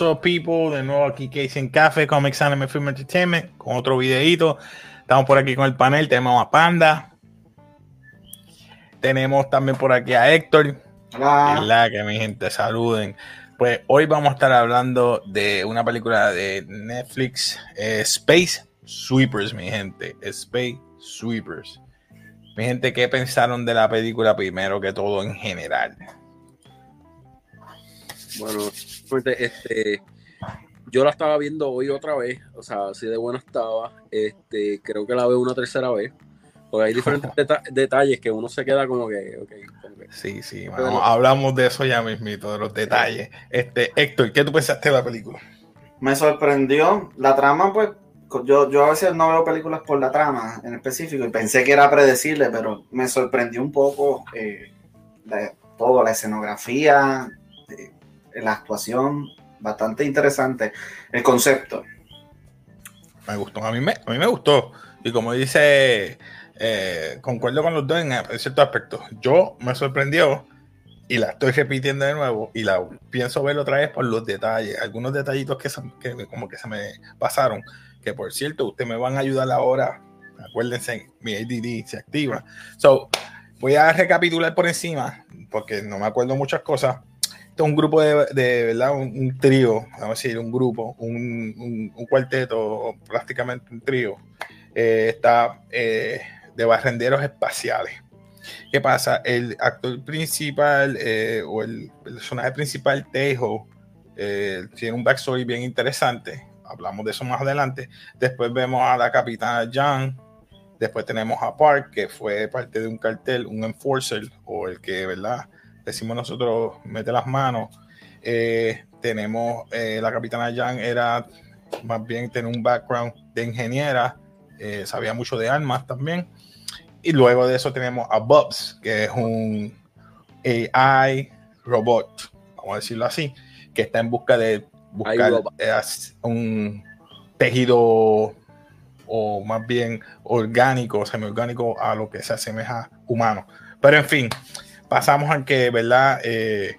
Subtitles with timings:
[0.00, 0.76] What's up, people?
[0.76, 4.56] De nuevo aquí Casey en Café, Comics Anime Film Entertainment, con otro videito.
[5.00, 7.16] Estamos por aquí con el panel, tenemos a Panda.
[9.00, 10.80] Tenemos también por aquí a Héctor.
[11.16, 11.88] Hola.
[11.90, 13.16] que mi gente saluden.
[13.58, 19.68] Pues hoy vamos a estar hablando de una película de Netflix, eh, Space Sweepers, mi
[19.68, 20.14] gente.
[20.22, 21.80] Space Sweepers.
[22.56, 25.96] Mi gente, ¿qué pensaron de la película primero que todo en general?
[28.38, 28.70] Bueno,
[29.38, 30.02] este,
[30.90, 33.92] yo la estaba viendo hoy otra vez, o sea, así de buena estaba.
[34.10, 36.12] Este, creo que la veo una tercera vez.
[36.70, 37.30] Porque hay diferentes
[37.72, 39.62] detalles que uno se queda como que, okay,
[40.10, 40.66] Sí, sí,
[41.02, 43.30] hablamos de eso ya mismito, de los detalles.
[43.50, 45.38] Este, Héctor, ¿qué tú pensaste de la película?
[46.00, 47.10] Me sorprendió.
[47.16, 47.90] La trama, pues,
[48.44, 51.72] yo, yo a veces no veo películas por la trama en específico y pensé que
[51.72, 54.72] era predecible, pero me sorprendió un poco eh,
[55.76, 57.28] todo, la escenografía,
[58.34, 59.28] la actuación,
[59.60, 60.72] bastante interesante.
[61.12, 61.82] El concepto.
[63.26, 64.72] Me gustó, a mí me, a mí me gustó.
[65.04, 66.18] Y como dice,
[66.58, 69.00] eh, concuerdo con los dos en, ciertos aspectos.
[69.20, 70.46] Yo me sorprendió
[71.08, 74.78] y la estoy repitiendo de nuevo y la pienso ver otra vez por los detalles,
[74.80, 75.70] algunos detallitos que,
[76.00, 77.62] que como que se me pasaron,
[78.02, 80.02] que por cierto, ustedes me van a ayudar ahora,
[80.48, 82.44] acuérdense, mi ADD se activa.
[82.76, 83.08] So,
[83.60, 86.98] voy a recapitular por encima, porque no me acuerdo muchas cosas,
[87.64, 88.92] un grupo de, ¿verdad?
[88.92, 94.16] Un, trío, vamos a decir, un grupo, un, cuarteto, prácticamente un trío,
[94.74, 96.20] eh, está eh,
[96.54, 97.92] de barrenderos espaciales.
[98.72, 99.22] ¿Qué pasa?
[99.24, 103.66] El actor principal eh, o el personaje principal, Tejo,
[104.16, 106.44] tiene un backstory bien interesante.
[106.64, 107.88] Hablamos de eso más adelante.
[108.18, 110.18] Después vemos a la capitana Jan.
[110.80, 115.06] Después tenemos a Park, que fue parte de un cartel, un enforcer, o el que,
[115.06, 115.48] ¿verdad?
[115.88, 117.70] Decimos nosotros, mete las manos.
[118.22, 121.26] Eh, tenemos eh, la capitana Jan era
[121.82, 124.16] más bien tener un background de ingeniera,
[124.58, 126.28] eh, sabía mucho de armas también.
[127.02, 129.72] Y luego de eso tenemos a Bubs, que es un
[130.44, 131.30] AI
[131.64, 133.32] robot, vamos a decirlo así,
[133.72, 135.32] que está en busca de buscar
[136.22, 136.84] un
[137.38, 138.34] tejido
[139.06, 143.46] o más bien orgánico, semiorgánico a lo que se asemeja humano.
[143.80, 144.28] Pero en fin,
[144.88, 146.20] pasamos a que, ¿verdad?
[146.24, 146.78] Eh,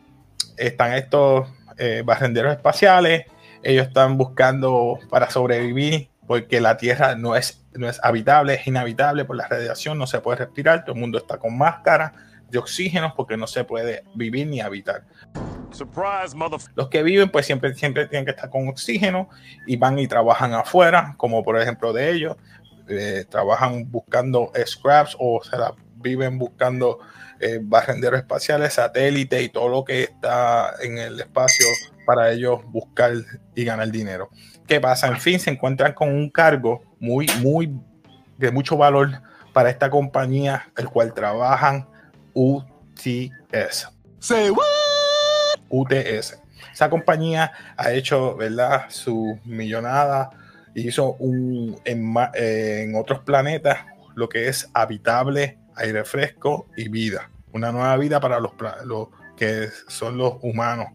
[0.58, 1.48] están estos
[1.78, 3.26] eh, barrenderos espaciales,
[3.64, 9.26] ellos están buscando para sobrevivir porque la Tierra no es, no es habitable, es inhabitable
[9.26, 12.14] por la radiación, no se puede respirar, todo el mundo está con máscara
[12.52, 15.06] de oxígeno porque no se puede vivir ni habitar.
[16.76, 19.30] Los que viven pues siempre, siempre tienen que estar con oxígeno
[19.66, 22.38] y van y trabajan afuera, como por ejemplo de ellos,
[22.88, 27.00] eh, trabajan buscando scraps o se la viven buscando
[27.40, 31.66] eh, barrenderos espaciales, satélites y todo lo que está en el espacio
[32.06, 33.14] para ellos buscar
[33.56, 34.30] y ganar dinero.
[34.68, 35.08] ¿Qué pasa?
[35.08, 37.72] En fin, se encuentran con un cargo muy, muy
[38.38, 39.22] de mucho valor
[39.54, 41.88] para esta compañía, el cual trabajan
[42.34, 43.90] UTS.
[44.20, 44.52] Say
[45.70, 46.40] UTS.
[46.74, 48.86] Esa compañía ha hecho, ¿verdad?
[48.90, 50.32] Su millonada,
[50.76, 53.80] hizo un, en, en otros planetas
[54.16, 57.30] lo que es habitable aire fresco y vida.
[57.52, 58.52] Una nueva vida para los,
[59.36, 60.88] que son los humanos.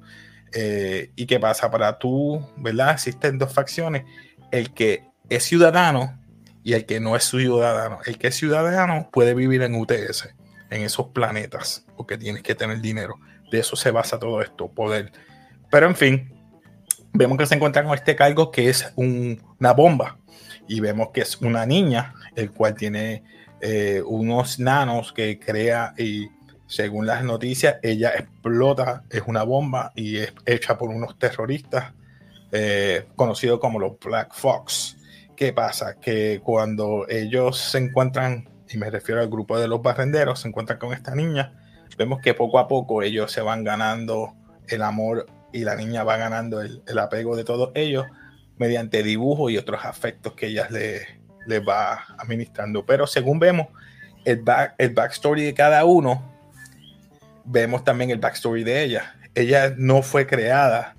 [0.53, 1.71] Eh, ¿Y qué pasa?
[1.71, 2.93] Para tú, ¿verdad?
[2.93, 4.05] Existen dos facciones.
[4.51, 6.21] El que es ciudadano
[6.63, 7.99] y el que no es ciudadano.
[8.07, 10.35] El que es ciudadano puede vivir en UTS,
[10.71, 13.19] en esos planetas, porque tienes que tener dinero.
[13.51, 15.13] De eso se basa todo esto, poder.
[15.71, 16.33] Pero en fin,
[17.13, 20.19] vemos que se encuentra con este cargo que es una bomba.
[20.67, 23.23] Y vemos que es una niña, el cual tiene
[23.67, 26.29] eh, unos nanos que crea y
[26.67, 31.95] según las noticias ella explota, es una bomba y es hecha por unos terroristas
[32.53, 34.99] eh, conocidos como los Black Fox.
[35.35, 35.99] ¿Qué pasa?
[35.99, 40.79] Que cuando ellos se encuentran, y me refiero al grupo de los barrenderos, se encuentran
[40.79, 41.59] con esta niña,
[41.97, 44.35] vemos que poco a poco ellos se van ganando
[44.69, 45.25] el amor
[45.55, 48.05] y la niña va ganando el, el apego de todos ellos
[48.59, 52.85] mediante dibujos y otros afectos que ellas le, les va administrando.
[52.85, 53.69] Pero según vemos
[54.25, 56.23] el, back, el backstory de cada uno,
[57.45, 59.15] vemos también el backstory de ella.
[59.35, 60.95] Ella no fue creada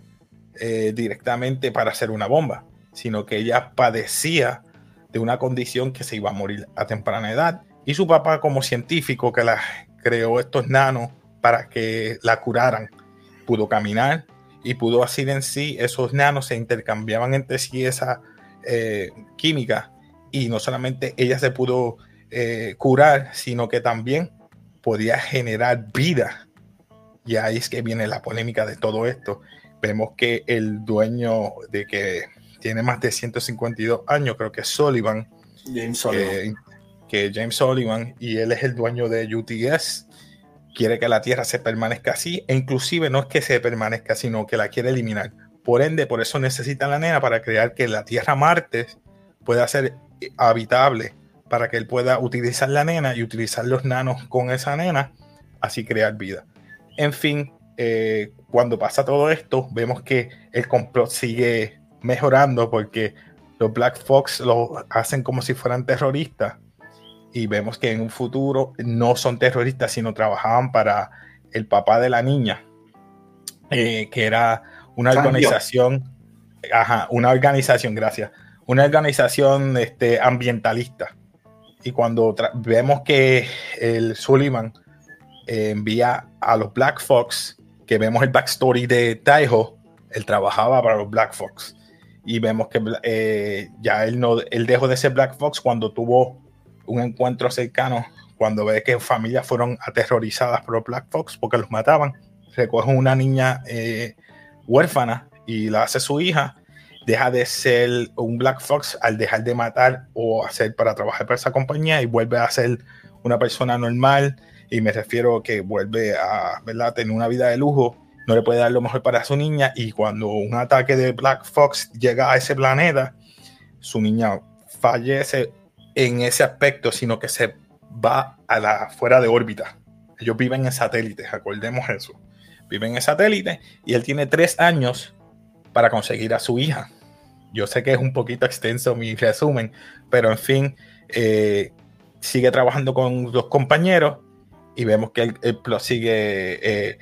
[0.60, 2.64] eh, directamente para ser una bomba,
[2.94, 4.62] sino que ella padecía
[5.10, 7.62] de una condición que se iba a morir a temprana edad.
[7.86, 9.60] Y su papá, como científico que la
[10.04, 12.90] creó estos nanos para que la curaran,
[13.46, 14.26] pudo caminar
[14.64, 18.22] y pudo así en sí, esos nanos se intercambiaban entre sí esa
[18.66, 19.92] eh, química
[20.36, 21.98] y no solamente ella se pudo
[22.30, 24.32] eh, curar, sino que también
[24.82, 26.50] podía generar vida.
[27.26, 29.40] Y ahí es que viene la polémica de todo esto.
[29.82, 32.26] Vemos que el dueño de que
[32.60, 35.30] tiene más de 152 años, creo que es Sullivan,
[35.74, 36.56] James Sullivan.
[37.08, 40.08] Que, que James Sullivan, y él es el dueño de UTS,
[40.76, 44.46] quiere que la Tierra se permanezca así, e inclusive no es que se permanezca, sino
[44.46, 45.32] que la quiere eliminar.
[45.64, 48.88] Por ende, por eso necesita la nena para crear que la Tierra Marte
[49.46, 49.94] pueda ser
[50.38, 51.14] habitable,
[51.50, 55.12] para que él pueda utilizar la nena y utilizar los nanos con esa nena,
[55.62, 56.46] así crear vida.
[56.98, 63.16] En fin, eh, cuando pasa todo esto, vemos que el complot sigue mejorando porque
[63.60, 66.56] los Black Fox lo hacen como si fueran terroristas
[67.34, 71.12] y vemos que en un futuro no son terroristas, sino trabajaban para
[71.52, 72.64] el papá de la niña,
[73.72, 74.64] eh, que era
[74.96, 76.04] una organización,
[76.72, 78.32] ajá, una organización, gracias,
[78.68, 81.16] una organización este, ambientalista.
[81.84, 83.48] Y cuando vemos que
[83.80, 84.74] el Sullivan
[85.46, 89.78] eh, envía a los Black Fox, que vemos el backstory de Taiho,
[90.10, 91.76] él trabajaba para los Black Fox.
[92.26, 96.42] Y vemos que eh, ya él, no, él dejó de ser Black Fox cuando tuvo
[96.88, 98.06] un encuentro cercano,
[98.38, 102.14] cuando ve que familias fueron aterrorizadas por los Black Fox porque los mataban.
[102.56, 104.16] Recoge una niña eh,
[104.66, 106.56] huérfana y la hace su hija.
[107.06, 111.36] Deja de ser un Black Fox al dejar de matar o hacer para trabajar para
[111.36, 112.80] esa compañía y vuelve a ser
[113.24, 114.36] una persona normal
[114.70, 116.94] y me refiero que vuelve a ¿verdad?
[116.94, 117.98] tener una vida de lujo,
[118.28, 121.46] no le puede dar lo mejor para su niña y cuando un ataque de Black
[121.46, 123.16] Fox llega a ese planeta,
[123.80, 124.42] su niña
[124.80, 125.52] fallece
[125.94, 127.56] en ese aspecto, sino que se
[128.04, 129.78] va a la fuera de órbita.
[130.20, 132.20] Ellos viven en satélites, acordemos eso.
[132.70, 135.14] Viven en satélite y él tiene tres años
[135.72, 136.90] para conseguir a su hija.
[137.56, 139.72] Yo sé que es un poquito extenso mi resumen,
[140.10, 140.76] pero en fin,
[141.08, 141.72] eh,
[142.20, 144.18] sigue trabajando con los compañeros
[144.76, 146.98] y vemos que el, plot sigue eh,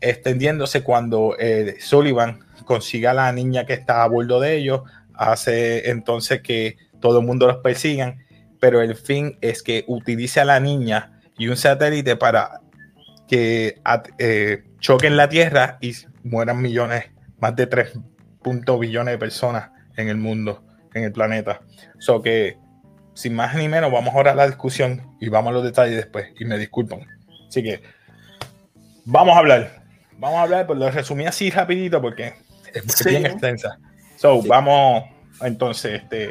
[0.00, 4.80] extendiéndose cuando eh, Sullivan consiga a la niña que está a bordo de ellos,
[5.12, 8.24] hace entonces que todo el mundo los persigan,
[8.60, 12.62] pero el fin es que utilice a la niña y un satélite para
[13.28, 13.78] que
[14.16, 15.92] eh, choquen la Tierra y
[16.24, 17.92] mueran millones, más de 3
[18.80, 20.62] billones de personas en el mundo,
[20.94, 21.60] en el planeta.
[21.98, 22.56] So que,
[23.14, 26.28] sin más ni menos, vamos ahora a la discusión y vamos a los detalles después.
[26.38, 27.00] Y me disculpan.
[27.48, 27.82] Así que
[29.04, 29.82] vamos a hablar.
[30.18, 32.34] Vamos a hablar, pues lo resumí así rapidito porque
[32.72, 33.78] es bien extensa.
[34.16, 35.04] So, vamos
[35.40, 36.30] entonces, este,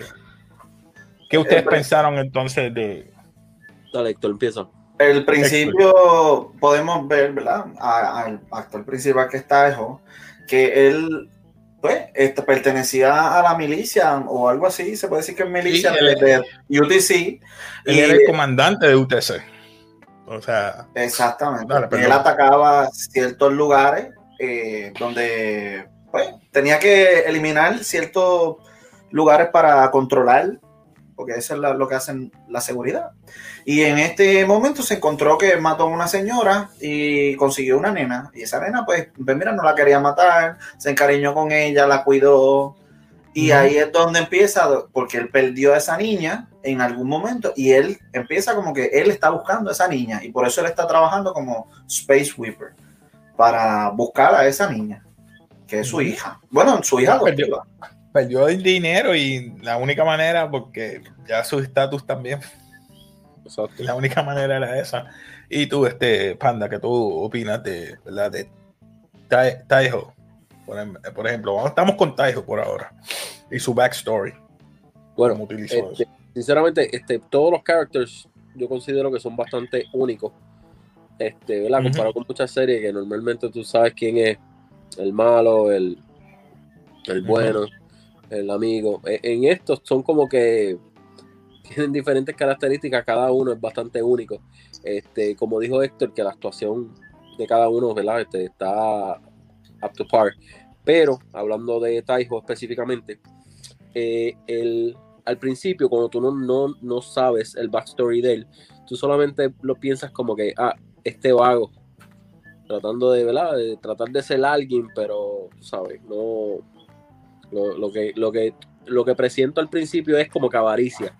[1.29, 3.11] ¿qué ustedes pensaron entonces de...
[3.93, 4.67] Dale, Héctor, empieza.
[4.99, 7.65] El principio podemos ver, ¿verdad?
[7.79, 10.01] Al actor principal que está Ejo,
[10.47, 11.29] que él
[11.81, 15.93] pues este, pertenecía a la milicia o algo así, se puede decir que es milicia
[15.93, 17.11] Sí, de, de UTC.
[17.85, 19.41] Él y- era el comandante de UTC.
[20.25, 21.73] O sea, Exactamente.
[21.73, 24.09] Dale, él atacaba ciertos lugares
[24.39, 28.57] eh, donde pues, tenía que eliminar ciertos
[29.11, 30.59] lugares para controlar,
[31.17, 33.11] porque eso es la- lo que hacen la seguridad.
[33.65, 38.31] Y en este momento se encontró que mató a una señora y consiguió una nena.
[38.33, 42.03] Y esa nena, pues, pues mira, no la quería matar, se encariñó con ella, la
[42.05, 42.77] cuidó.
[43.33, 43.59] Y Ujú.
[43.59, 47.97] ahí es donde empieza, porque él perdió a esa niña en algún momento y él
[48.13, 51.33] empieza como que él está buscando a esa niña y por eso él está trabajando
[51.33, 52.69] como Space Weeper
[53.35, 55.03] para buscar a esa niña,
[55.67, 56.39] que es su hija.
[56.49, 57.63] Bueno, su hija Perdió.
[58.17, 62.39] Perdió el dinero y la única manera, porque ya su estatus también,
[63.45, 63.83] Exacto.
[63.83, 65.05] la única manera era esa.
[65.49, 68.31] Y tú, este Panda, que tú opinas de, ¿verdad?
[68.31, 68.49] de
[69.29, 70.13] Tai- Taiho?
[70.65, 72.91] Por, em- por ejemplo, estamos con Taiho por ahora
[73.51, 74.33] y su backstory.
[75.15, 80.33] Bueno, este, sinceramente, este, todos los characters yo considero que son bastante únicos.
[81.19, 81.83] Este, ¿verdad?
[81.83, 84.37] Comparado con muchas series que normalmente tú sabes quién es
[84.97, 85.97] el malo, el,
[87.05, 87.65] el bueno,
[88.29, 89.01] el amigo.
[89.05, 90.77] E- En estos son como que
[91.63, 94.39] tienen diferentes características, cada uno es bastante único.
[94.83, 96.93] Este, como dijo Héctor, que la actuación
[97.37, 98.21] de cada uno, ¿verdad?
[98.21, 99.19] Este, está
[99.83, 100.33] up to par.
[100.83, 103.19] Pero, hablando de Taiho específicamente,
[103.93, 108.47] eh, el, al principio, cuando tú no, no, no sabes el backstory de él,
[108.87, 111.71] tú solamente lo piensas como que, ah, este vago,
[112.67, 113.57] tratando de, ¿verdad?
[113.57, 116.01] De tratar de ser alguien, pero, ¿sabes?
[116.03, 116.59] No,
[117.51, 118.53] lo, lo que, lo, que,
[118.85, 121.13] lo que presiento al principio es como que avaricia,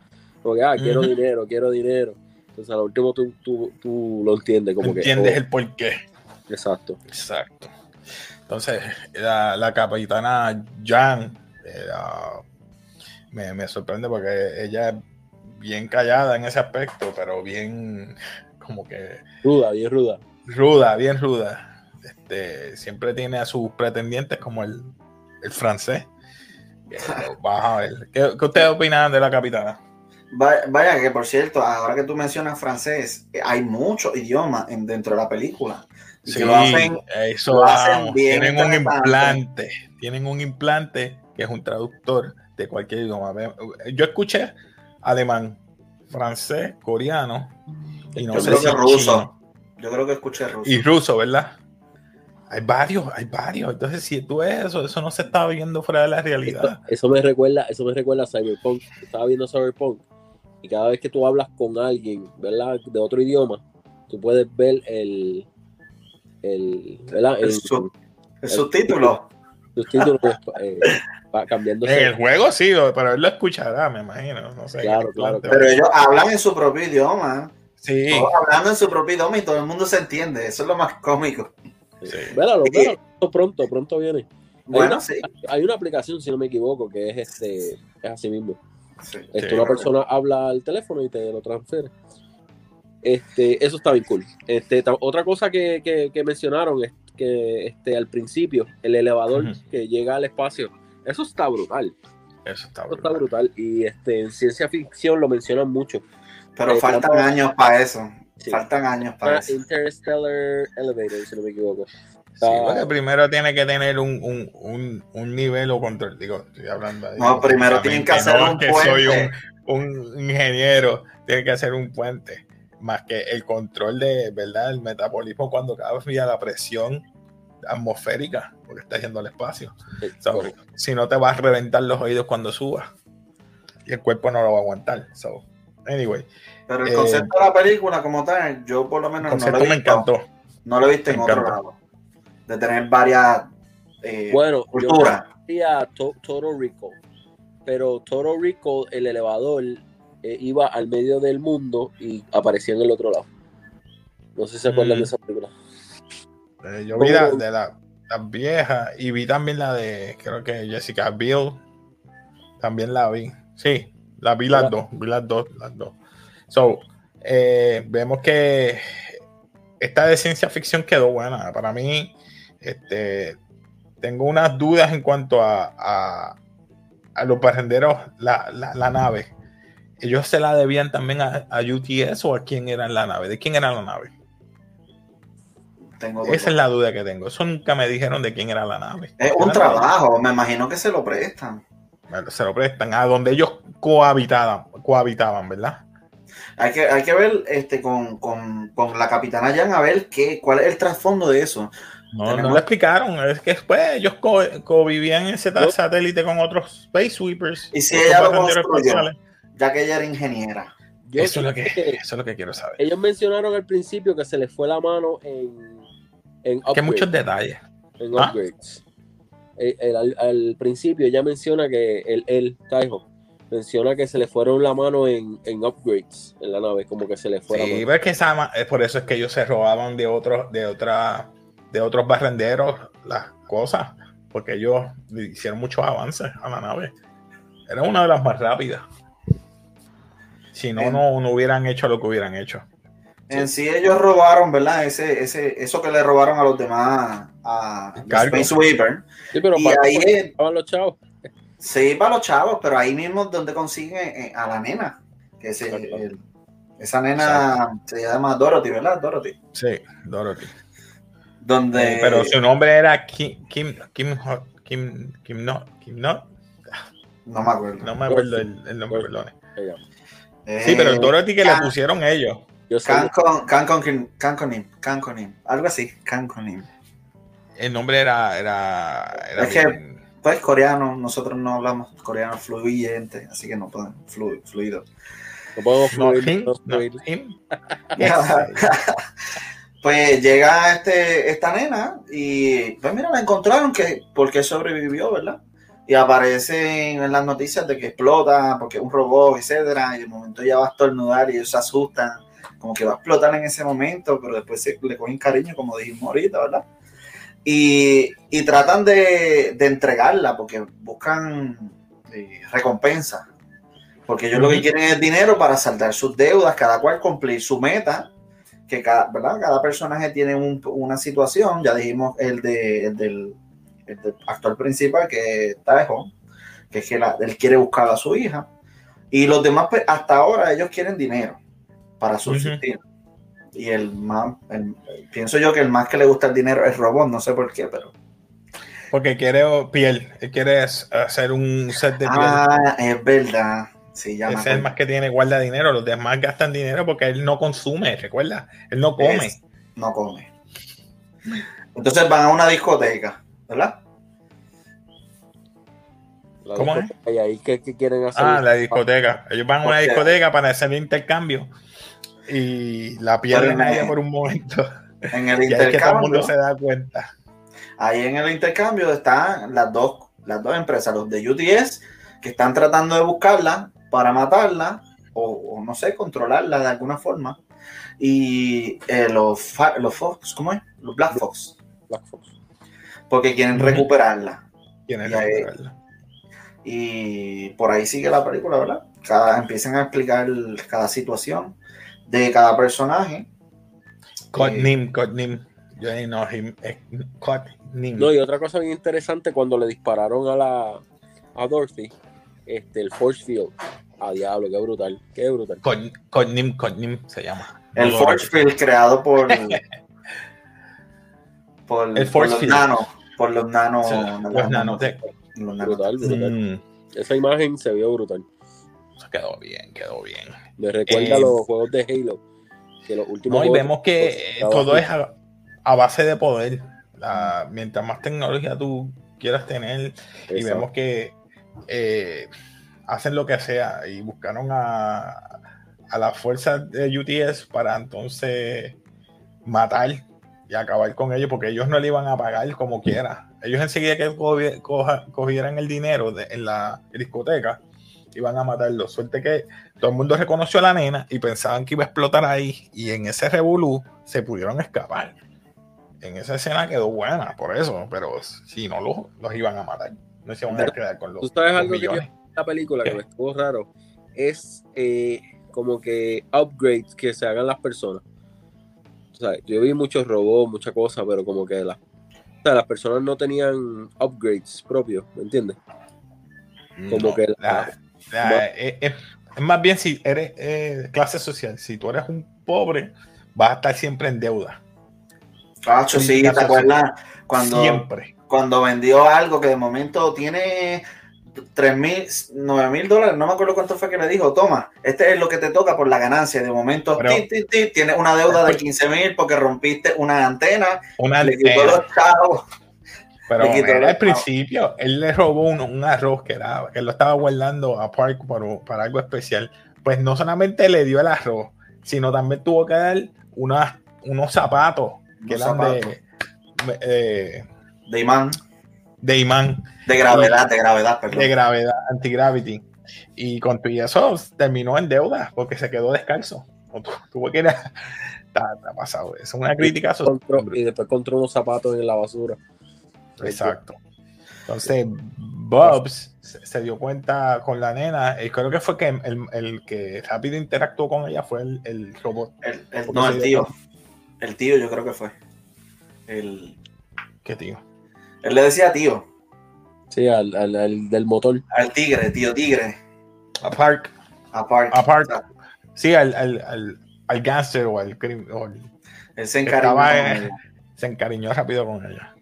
[0.44, 2.14] porque, ah, quiero dinero, quiero dinero.
[2.50, 5.38] Entonces, al último tú, tú, tú lo entiendes como Entiendes que...
[5.38, 5.92] el porqué.
[6.28, 6.98] oh, exacto.
[7.06, 7.68] Exacto.
[8.42, 8.82] Entonces,
[9.14, 12.42] la, la capitana Jan era-
[13.32, 14.96] me, me sorprende porque ella es
[15.60, 18.16] bien callada en ese aspecto, pero bien
[18.66, 20.20] como que Ruda, bien ruda.
[20.46, 21.90] ruda, bien ruda.
[22.04, 24.82] Este, siempre tiene a sus pretendientes como el,
[25.44, 26.06] el francés.
[26.90, 26.98] Que
[27.42, 28.10] Vamos a ver.
[28.14, 29.80] ¿Qué, qué ustedes opinan de la capitana?
[30.70, 35.22] Vaya, que por cierto, ahora que tú mencionas francés, hay muchos idiomas en- dentro de
[35.24, 35.88] la película.
[36.24, 39.70] Y que Sí, lo hacen, eso lo hacen bien Tienen un implante.
[40.00, 43.34] Tienen un implante que es un traductor de cualquier idioma.
[43.94, 44.54] Yo escuché
[45.02, 45.58] alemán,
[46.10, 47.50] francés, coreano
[48.16, 48.98] y no yo sé creo si que ruso.
[48.98, 49.42] chino.
[49.78, 50.70] Yo creo que escuché ruso.
[50.70, 51.52] y ruso, ¿verdad?
[52.50, 53.74] Hay varios, hay varios.
[53.74, 56.82] Entonces, si tú ves eso, eso no se está viendo fuera de la realidad.
[56.88, 58.82] eso me recuerda, eso me recuerda a Cyberpunk.
[59.02, 60.00] Estaba viendo Cyberpunk
[60.62, 62.80] y cada vez que tú hablas con alguien, ¿verdad?
[62.86, 63.64] De otro idioma,
[64.10, 65.46] tú puedes ver el,
[66.42, 67.38] el, ¿verdad?
[67.40, 67.62] El El,
[68.42, 69.30] el subtítulo.
[69.76, 70.20] los títulos
[70.62, 70.80] eh,
[71.34, 71.86] va cambiando.
[71.88, 74.52] En el juego sí, pero él lo escuchará, me imagino.
[74.54, 74.82] No sé.
[74.82, 75.40] Claro, claro.
[75.42, 77.52] Pero ellos hablan en su propio idioma.
[77.76, 80.48] Sí, Todos hablando en su propio idioma y todo el mundo se entiende.
[80.48, 81.54] Eso es lo más cómico.
[82.04, 82.18] Sí.
[82.36, 83.00] Véralo, véralo,
[83.32, 84.26] pronto, pronto viene.
[84.66, 85.14] Bueno, una- sí.
[85.48, 87.80] Hay una aplicación, si no me equivoco, que es este, es
[88.12, 88.60] así mismo.
[89.02, 89.20] sí.
[89.34, 89.56] Este, Sí.
[89.56, 91.90] una persona habla al teléfono y te lo transfiere.
[93.02, 94.26] Este, eso está bien cool.
[94.48, 99.88] Este, otra cosa que, que- que mencionaron es que este, al principio, el elevador que
[99.88, 100.70] llega al espacio,
[101.06, 101.96] eso está brutal.
[102.46, 103.14] Eso está Eso está brutal.
[103.14, 103.52] brutal.
[103.56, 106.02] Y este, en ciencia ficción lo mencionan mucho.
[106.56, 108.10] Pero Eh, faltan años para eso.
[108.40, 108.50] Sí.
[108.52, 109.54] Faltan años para Ah, eso.
[109.54, 111.86] Interstellar Elevator, si no me equivoco.
[111.88, 116.20] Sí, porque primero tiene que tener un, un, un, un nivel o control.
[116.20, 119.32] Digo, estoy hablando ahí No, primero tienen que hacer no un que soy puente.
[119.66, 122.46] un, un ingeniero, tiene que hacer un puente.
[122.80, 124.70] Más que el control de, ¿verdad?
[124.70, 127.02] El metabolismo cuando cambia la presión
[127.68, 129.74] atmosférica, porque está yendo al espacio.
[130.00, 130.44] Sí, So,
[130.76, 132.90] si no te vas a reventar los oídos cuando subas.
[133.86, 135.08] Y el cuerpo no lo va a aguantar.
[135.14, 135.44] So,
[135.88, 136.26] anyway,
[136.68, 139.50] Pero el eh, concepto de la película como tal, yo por lo el menos no
[139.52, 139.92] lo he me visto.
[139.92, 140.20] encantó.
[140.66, 141.74] No lo he visto en Me otro lado.
[142.48, 143.44] De tener varias
[144.04, 145.24] eh, Bueno, yo culturas.
[145.46, 146.92] decía To- Total Rico,
[147.66, 149.64] pero Total Rico, el elevador,
[150.24, 153.26] eh, iba al medio del mundo y aparecía en el otro lado.
[154.36, 155.00] No sé si se acuerdan Mm.
[155.00, 155.50] de esa película.
[156.66, 157.78] Eh, yo vi la, de la,
[158.10, 161.52] las viejas y vi también la de, creo que Jessica Biel.
[162.60, 163.32] También la vi.
[163.56, 164.88] Sí, la vi las dos.
[164.92, 165.94] Vi las dos, las dos.
[166.48, 166.80] So,
[167.22, 168.80] eh, vemos que
[169.80, 171.52] esta de ciencia ficción quedó buena.
[171.54, 172.16] Para mí,
[172.60, 173.38] este,
[174.02, 176.36] tengo unas dudas en cuanto a, a,
[177.16, 179.36] a los barrenderos, la, la, la nave.
[180.00, 183.28] Ellos se la debían también a, a UTS o a quién era la nave.
[183.28, 184.12] ¿De quién era la nave?
[186.00, 187.28] Tengo Esa es la duda que tengo.
[187.28, 189.16] Eso nunca me dijeron de quién era la nave.
[189.18, 191.66] Es un trabajo, me imagino que se lo prestan.
[192.10, 195.80] Bueno, se lo prestan a donde ellos cohabitaban, cohabitaban ¿verdad?
[196.58, 200.40] Hay que, hay que ver este, con, con, con la capitana Jan a ver qué,
[200.42, 201.70] cuál es el trasfondo de eso.
[202.14, 203.30] No, Tenemos- no lo explicaron.
[203.30, 205.70] Es que después ellos co- convivían en ese No.
[205.72, 207.70] satélite con otros Space Sweepers.
[207.74, 208.94] Y si ella lo construyó.
[209.56, 210.74] Ya que ella era ingeniera.
[211.10, 212.76] Yo Eso es, lo que, eso es lo que quiero saber.
[212.80, 215.80] ellos mencionaron al principio que se les fue la mano en,
[216.44, 217.58] en Que muchos detalles.
[218.00, 218.30] en ¿Ah?
[218.32, 218.84] upgrades.
[219.58, 223.08] Eh, el- al, principio ella menciona que el, el Taiho
[223.50, 227.18] menciona que se le fueron la mano en, en upgrades en la nave, como que
[227.18, 230.08] se le fue la Sí, que esa por eso es que ellos se robaban de
[230.08, 231.30] otros, de otra,
[231.72, 233.94] de otros barrenderos las cosas,
[234.30, 236.92] porque ellos hicieron muchos avances a la nave.
[237.70, 238.82] Era una de las más rápidas.
[240.52, 242.64] Si no, no, no hubieran hecho lo que hubieran hecho.
[243.30, 244.86] En sí ellos robaron, ¿verdad?
[244.86, 247.94] Ese, ese, eso que le robaron a los demás, a.
[248.10, 249.04] Space Weaver.
[249.32, 250.96] Sí, pero Y para ahí es- estaban los chavos.
[251.60, 255.02] Sí, para los chavos, pero ahí mismo es donde consiguen eh, a la nena.
[255.40, 256.18] Que el-
[256.80, 259.02] esa nena se llama Dorothy, ¿verdad?
[259.02, 259.40] Dorothy.
[259.52, 260.46] Sí, Dorothy.
[261.42, 261.94] Donde.
[261.96, 264.16] Eh, pero su nombre era Kim, Kim, Kim,
[264.64, 266.24] Kim, Kim, no, Kim, no,
[267.26, 267.84] No me acuerdo.
[267.84, 269.02] no me acuerdo el, el nombre.
[269.58, 269.76] Ella.
[270.64, 272.38] Sí, pero el Eh, Dorothy que le pusieron ellos.
[272.70, 276.64] Yo Cancon, Canconim, Canconim, Canconim, algo así, Canconim.
[277.58, 283.48] El nombre era, era, era Es que- Pues coreano, nosotros no hablamos coreano fluyente, así
[283.48, 284.84] que no podemos, flu- fluido.
[285.56, 286.92] no podemos no, fluir, him, no no, fluir.
[287.06, 287.38] him.
[289.82, 295.42] Pues llega este, esta nena y pues mira, la encontraron que porque sobrevivió, ¿verdad?
[295.88, 300.08] Y aparecen en las noticias de que explota porque es un robot, etcétera, y de
[300.08, 302.10] momento ella va a estornudar y ellos se asustan,
[302.58, 305.78] como que va a explotar en ese momento, pero después se, le cogen cariño, como
[305.78, 306.66] dijimos ahorita, ¿verdad?
[307.44, 311.72] Y, y tratan de, de entregarla porque buscan
[312.12, 313.30] eh, recompensa.
[314.06, 317.60] Porque ellos lo que quieren es dinero para saldar sus deudas, cada cual cumplir su
[317.60, 318.12] meta,
[318.68, 319.40] que cada, ¿verdad?
[319.40, 323.34] cada personaje tiene un- una situación, ya dijimos el, de, el del,
[323.86, 326.12] el del actor principal que está Taeho,
[326.72, 328.48] que es que la- él quiere buscar a su hija,
[329.10, 331.40] y los demás pues, hasta ahora ellos quieren dinero
[332.00, 332.80] para subsistir.
[333.54, 334.76] Y el más, el-
[335.12, 337.52] pienso yo que el más que le gusta el dinero es Robot, no sé por
[337.52, 337.92] qué, pero...
[338.92, 342.22] Porque quiere piel, quiere hacer un set de piel.
[342.22, 343.70] Ah, es verdad.
[343.94, 347.06] Sí, ya Ese es el más que tiene guarda dinero, los demás gastan dinero porque
[347.06, 349.16] él no consume, recuerda, él no come.
[349.26, 349.42] Es-
[349.76, 350.32] no come.
[351.76, 353.80] Entonces van a una discoteca, ¿verdad?
[356.48, 356.92] La ¿Cómo es?
[357.06, 358.24] Y ahí, ¿qué, qué quieren hacer?
[358.26, 359.26] Ah, la discoteca.
[359.30, 361.50] Ellos van a una discoteca para hacer intercambio
[362.30, 364.68] y la pierden ahí por un momento.
[365.02, 367.16] En el Y ahí es que todo el mundo intercambio, se da cuenta.
[367.78, 371.82] ahí en el intercambio están las dos, las dos empresas, los de UTS,
[372.22, 374.82] que están tratando de buscarla para matarla
[375.14, 377.40] o, o no sé, controlarla de alguna forma.
[378.00, 380.62] Y eh, los, los Fox, ¿cómo es?
[380.82, 381.58] Los Black Fox,
[381.90, 382.30] Black Fox.
[383.10, 384.50] porque quieren recuperarla.
[384.88, 385.77] Que recuperarlo.
[386.70, 388.84] Y por ahí sigue la película, ¿verdad?
[389.08, 390.28] Cada, empiezan a explicar
[390.68, 391.56] cada situación
[392.08, 393.26] de cada personaje.
[394.32, 395.40] Codename, Codename.
[395.80, 396.80] Yo ahí no, him, eh,
[397.20, 397.92] Codename.
[397.92, 400.74] No, y otra cosa bien interesante, cuando le dispararon a la
[401.36, 401.90] a Dorothy,
[402.46, 403.50] este, el Force Field.
[404.00, 405.60] A diablo, qué brutal, qué brutal.
[405.62, 407.62] Cod- Codename, Codename se llama.
[407.76, 409.28] El No, Force Field creado por,
[411.68, 412.52] por, El por Force los Field.
[412.54, 412.80] nanos.
[413.18, 413.88] Por los nanos.
[413.88, 414.34] Sí, los
[415.38, 416.32] los Brutal, brutal.
[416.32, 416.62] Mm,
[416.96, 418.24] Esa imagen se vio brutal.
[418.98, 420.28] eso quedó bien, quedó bien.
[420.58, 422.20] Me recuerda Eh, los juegos de Halo.
[422.86, 425.14] Que los últimos No, y vemos que Estaba todo es a,
[425.64, 426.62] a base de poder.
[426.98, 429.94] La- mientras más tecnología tú quieras tener,
[430.30, 431.14] y vemos que
[431.68, 432.28] eh,
[432.88, 435.10] hacen lo que sea y buscaron a,
[435.90, 438.76] a las fuerzas de UTS para entonces
[439.46, 439.90] matar
[440.50, 443.27] y acabar con ellos porque ellos no le iban a pagar como quiera.
[443.44, 444.16] Ellos enseguida que
[445.12, 447.62] cogieran el dinero de- en la discoteca
[448.16, 448.88] iban a matarlo.
[448.88, 449.46] Suerte que
[449.80, 452.90] todo el mundo reconoció a la nena y pensaban que iba a explotar ahí y
[452.92, 455.16] en ese revolú se pudieron escapar.
[456.02, 459.94] En esa escena quedó buena por eso, pero si no los, los iban a matar.
[460.26, 461.92] No se iban a quedar con los, ¿Tú sabes los algo que yo-
[462.36, 463.72] la película que me estuvo raro
[464.16, 465.22] es eh,
[465.52, 468.02] como que upgrades que se hagan las personas.
[469.14, 471.78] O sea, yo vi muchos robots, muchas cosas, pero como que las,
[472.48, 475.58] sea, las personas no tenían upgrades propios, ¿me entiendes?
[476.90, 477.72] como No, que la-
[478.12, 478.94] la- la- es,
[479.40, 482.94] más bien si eres eh, clase social, si tú eres un pobre,
[483.36, 484.62] vas a estar siempre en deuda.
[485.64, 486.92] Cacho, sí, ¿te acuerdas?
[487.26, 488.16] Cuando, Siempre.
[488.28, 490.84] cuando vendió algo que de momento tiene
[491.54, 495.14] 3 mil, 9 mil dólares, no me acuerdo cuánto fue que le dijo, toma, este
[495.14, 496.42] es lo que te toca por la ganancia.
[496.42, 500.26] De momento, Pero- ti, ti, ti, tienes una deuda de 15 mil porque rompiste una
[500.26, 502.44] antena, Una le quitó los chavos.
[503.30, 506.68] Pero le quitó él los al principio, él le robó un, un arroz que, era,
[506.72, 509.52] que él lo estaba guardando a Park para, para algo especial.
[509.84, 511.48] Pues no solamente le dio el arroz,
[511.84, 512.98] sino también tuvo que dar
[513.36, 514.94] unas, unos zapatos
[515.28, 515.86] que Unos eran zapatos.
[516.66, 517.44] de, eh,
[517.90, 518.32] De imán,
[518.98, 521.20] de imán, de gravedad, de gravedad, perdón.
[521.20, 522.62] de gravedad, anti-gravity.
[523.16, 526.46] Y con todo eso terminó en deuda porque se quedó descalzo.
[526.72, 527.52] O tu- Tuvo que ir a...
[528.28, 529.16] Está, está pasado.
[529.16, 530.20] Es una crítica social.
[530.22, 532.36] Encontró- y después encontró unos zapatos en la basura.
[533.24, 533.74] Exacto.
[534.42, 534.86] Entonces,
[535.18, 538.22] Bobs se, se dio cuenta con la nena.
[538.24, 541.96] Y creo que fue que el, el que rápido interactuó con ella fue el, el
[541.96, 542.32] robot.
[542.44, 543.48] El- el- Porque no, el dio tío.
[544.20, 545.12] El tío yo creo que fue.
[546.06, 546.56] El,
[547.24, 547.60] ¿Qué tío?
[548.28, 549.06] Él le decía tío,
[549.90, 551.42] Sí, al, al- al del motor.
[551.56, 552.76] al tigre, tío tigre,
[553.42, 553.90] A Park.
[554.34, 555.10] A Park.
[555.76, 558.28] Sí, al, al, al, al gangster o al crimen.
[559.16, 560.28] Él se Estaba, encariñó.
[560.28, 560.32] eh,
[560.76, 562.14] se encariñó rápido con ella.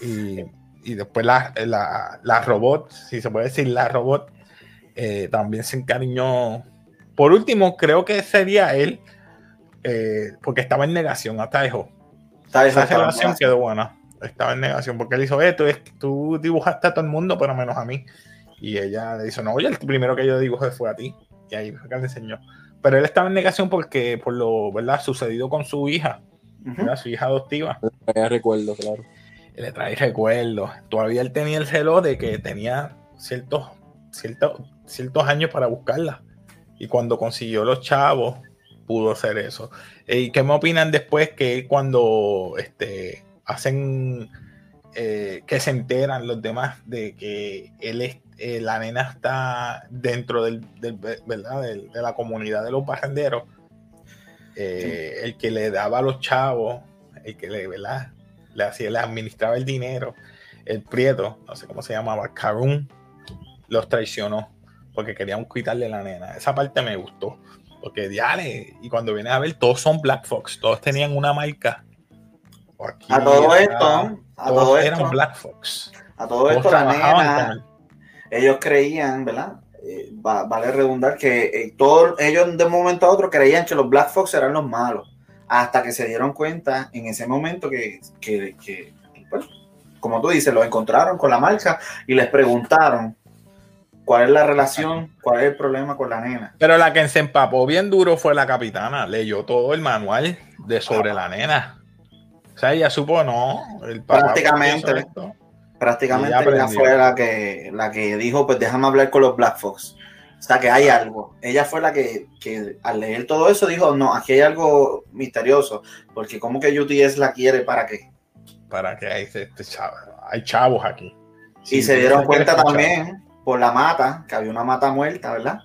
[0.00, 0.44] Y,
[0.84, 4.30] y después la, la, la robot, si se puede decir la robot,
[4.94, 6.64] eh, también se encariñó.
[7.16, 9.00] Por último, creo que sería él,
[9.82, 11.90] eh, porque estaba en negación hasta dejó.
[12.46, 13.96] Está Esa relación quedó buena.
[14.22, 17.54] Estaba en negación porque él hizo esto, es, tú dibujaste a todo el mundo, pero
[17.54, 18.04] menos a mí.
[18.60, 21.14] Y ella le dijo, no, oye, el primero que yo dibujé fue a ti.
[21.50, 22.38] Y ahí fue que le enseñó.
[22.82, 25.00] Pero él estaba en negación porque, por lo, ¿verdad?
[25.00, 26.20] Sucedido con su hija.
[26.62, 26.96] ¿verdad?
[26.96, 27.78] su hija adoptiva.
[28.14, 29.02] Ya recuerdo, claro.
[29.56, 30.70] le trae recuerdos.
[30.88, 33.70] Todavía él tenía el reloj de que tenía ciertos,
[34.10, 36.22] ciertos, ciertos años para buscarla.
[36.78, 38.38] Y cuando consiguió los chavos,
[38.86, 39.70] pudo hacer eso.
[40.06, 44.30] ¿Y qué me opinan después que cuando este, hacen,
[44.94, 50.42] eh, que se enteran los demás de que él es, eh, la nena está dentro
[50.44, 51.60] del, del- ¿verdad?
[51.62, 53.44] de la comunidad de los barrenderos,
[54.56, 56.82] eh, el que le daba a los chavos,
[57.24, 58.12] el que le, ¿verdad?
[58.54, 60.14] le hacía, le administraba el dinero,
[60.64, 62.88] el prieto, no sé cómo se llamaba, Karun,
[63.68, 64.50] los traicionó
[64.94, 66.32] porque querían quitarle la nena.
[66.36, 67.38] Esa parte me gustó.
[67.80, 71.84] Porque diale, y cuando vienes a ver, todos son Black Fox, todos tenían una marca.
[72.88, 75.92] Aquí, A todo esto, a todo eran esto, Black Fox.
[76.16, 77.64] a todo Todos esto la nena,
[78.30, 79.54] ellos creían, ¿verdad?
[79.82, 83.74] Eh, va- vale redundar que eh, todos ellos de un momento a otro creían que
[83.74, 85.14] los Black Fox eran los malos,
[85.48, 88.94] hasta que se dieron cuenta en ese momento que, que- que,
[89.28, 89.46] pues,
[89.98, 93.16] como tú dices, los encontraron con la marca y les preguntaron
[94.04, 96.54] cuál es la relación, cuál es el problema con la nena.
[96.58, 99.06] Pero la que se empapó bien duro fue la capitana.
[99.06, 101.79] Leyó todo el manual de sobre la nena.
[102.60, 103.62] O sea, ella supo, no.
[103.88, 105.06] El Prácticamente.
[105.78, 109.56] Prácticamente Y ella fue la que, la que dijo, pues déjame hablar con los Black
[109.56, 109.96] Fox.
[110.38, 111.36] O sea, que hay algo.
[111.40, 115.82] Ella fue la que, que al leer todo eso dijo, no, aquí hay algo misterioso,
[116.12, 118.10] porque como que UTS la quiere para qué.
[118.68, 119.94] Para que hay, este chavo-
[120.30, 121.16] hay chavos aquí.
[121.62, 125.60] Y Sí, se dieron cuenta también por la mata, que había una mata muerta, ¿verdad?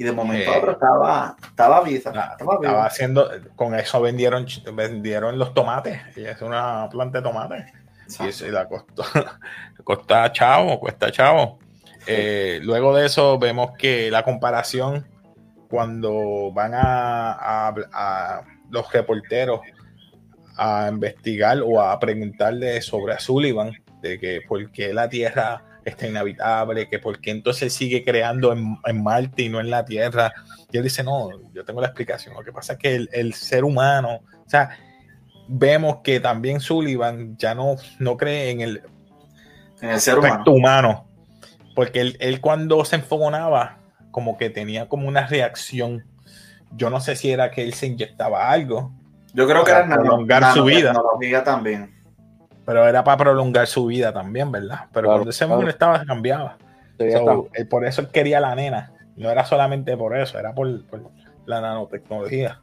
[0.00, 0.58] Y de momento a Eh.
[0.60, 2.10] otro estaba, estaba viva.
[2.16, 6.00] Ah, Estaba haciendo, con eso vendieron, vendieron los tomates.
[6.16, 7.66] Y es una planta de tomates.
[8.18, 9.04] Y eso y la costó,
[9.84, 11.58] cuesta chavo, cuesta chavo.
[12.06, 15.06] Eh, luego de eso vemos que la comparación
[15.68, 19.60] cuando van a, a- a los reporteros
[20.56, 26.06] a investigar o a preguntarle sobre a Sullivan de que por qué la Tierra está
[26.06, 30.32] inhabitable, que por qué entonces sigue creando en, en Marte y no en la Tierra.
[30.72, 32.34] Y él dice, no, yo tengo la explicación.
[32.34, 34.70] Lo que pasa es que el, el ser humano, o sea,
[35.48, 38.82] vemos que también Sullivan ya no, no cree en el
[39.80, 40.44] En el ser humano.
[40.46, 41.06] humano,
[41.74, 43.78] porque él, él cuando se enfogonaba,
[44.10, 46.04] como que tenía como una reacción.
[46.72, 48.92] Yo no sé si era que él se inyectaba algo,
[49.32, 50.92] Yo creo que era nano- prolongar su vida.
[51.44, 51.99] también.
[52.70, 54.82] Pero era para prolongar su vida también, ¿verdad?
[54.92, 55.60] Pero Claro, cuando ese claro.
[55.60, 56.56] molestaba, cambiaba.
[57.00, 57.60] Sí, So, está.
[57.60, 58.92] eh, por eso él quería la nena.
[59.16, 61.10] No era solamente por eso, era por, por
[61.46, 62.60] la nanotecnología.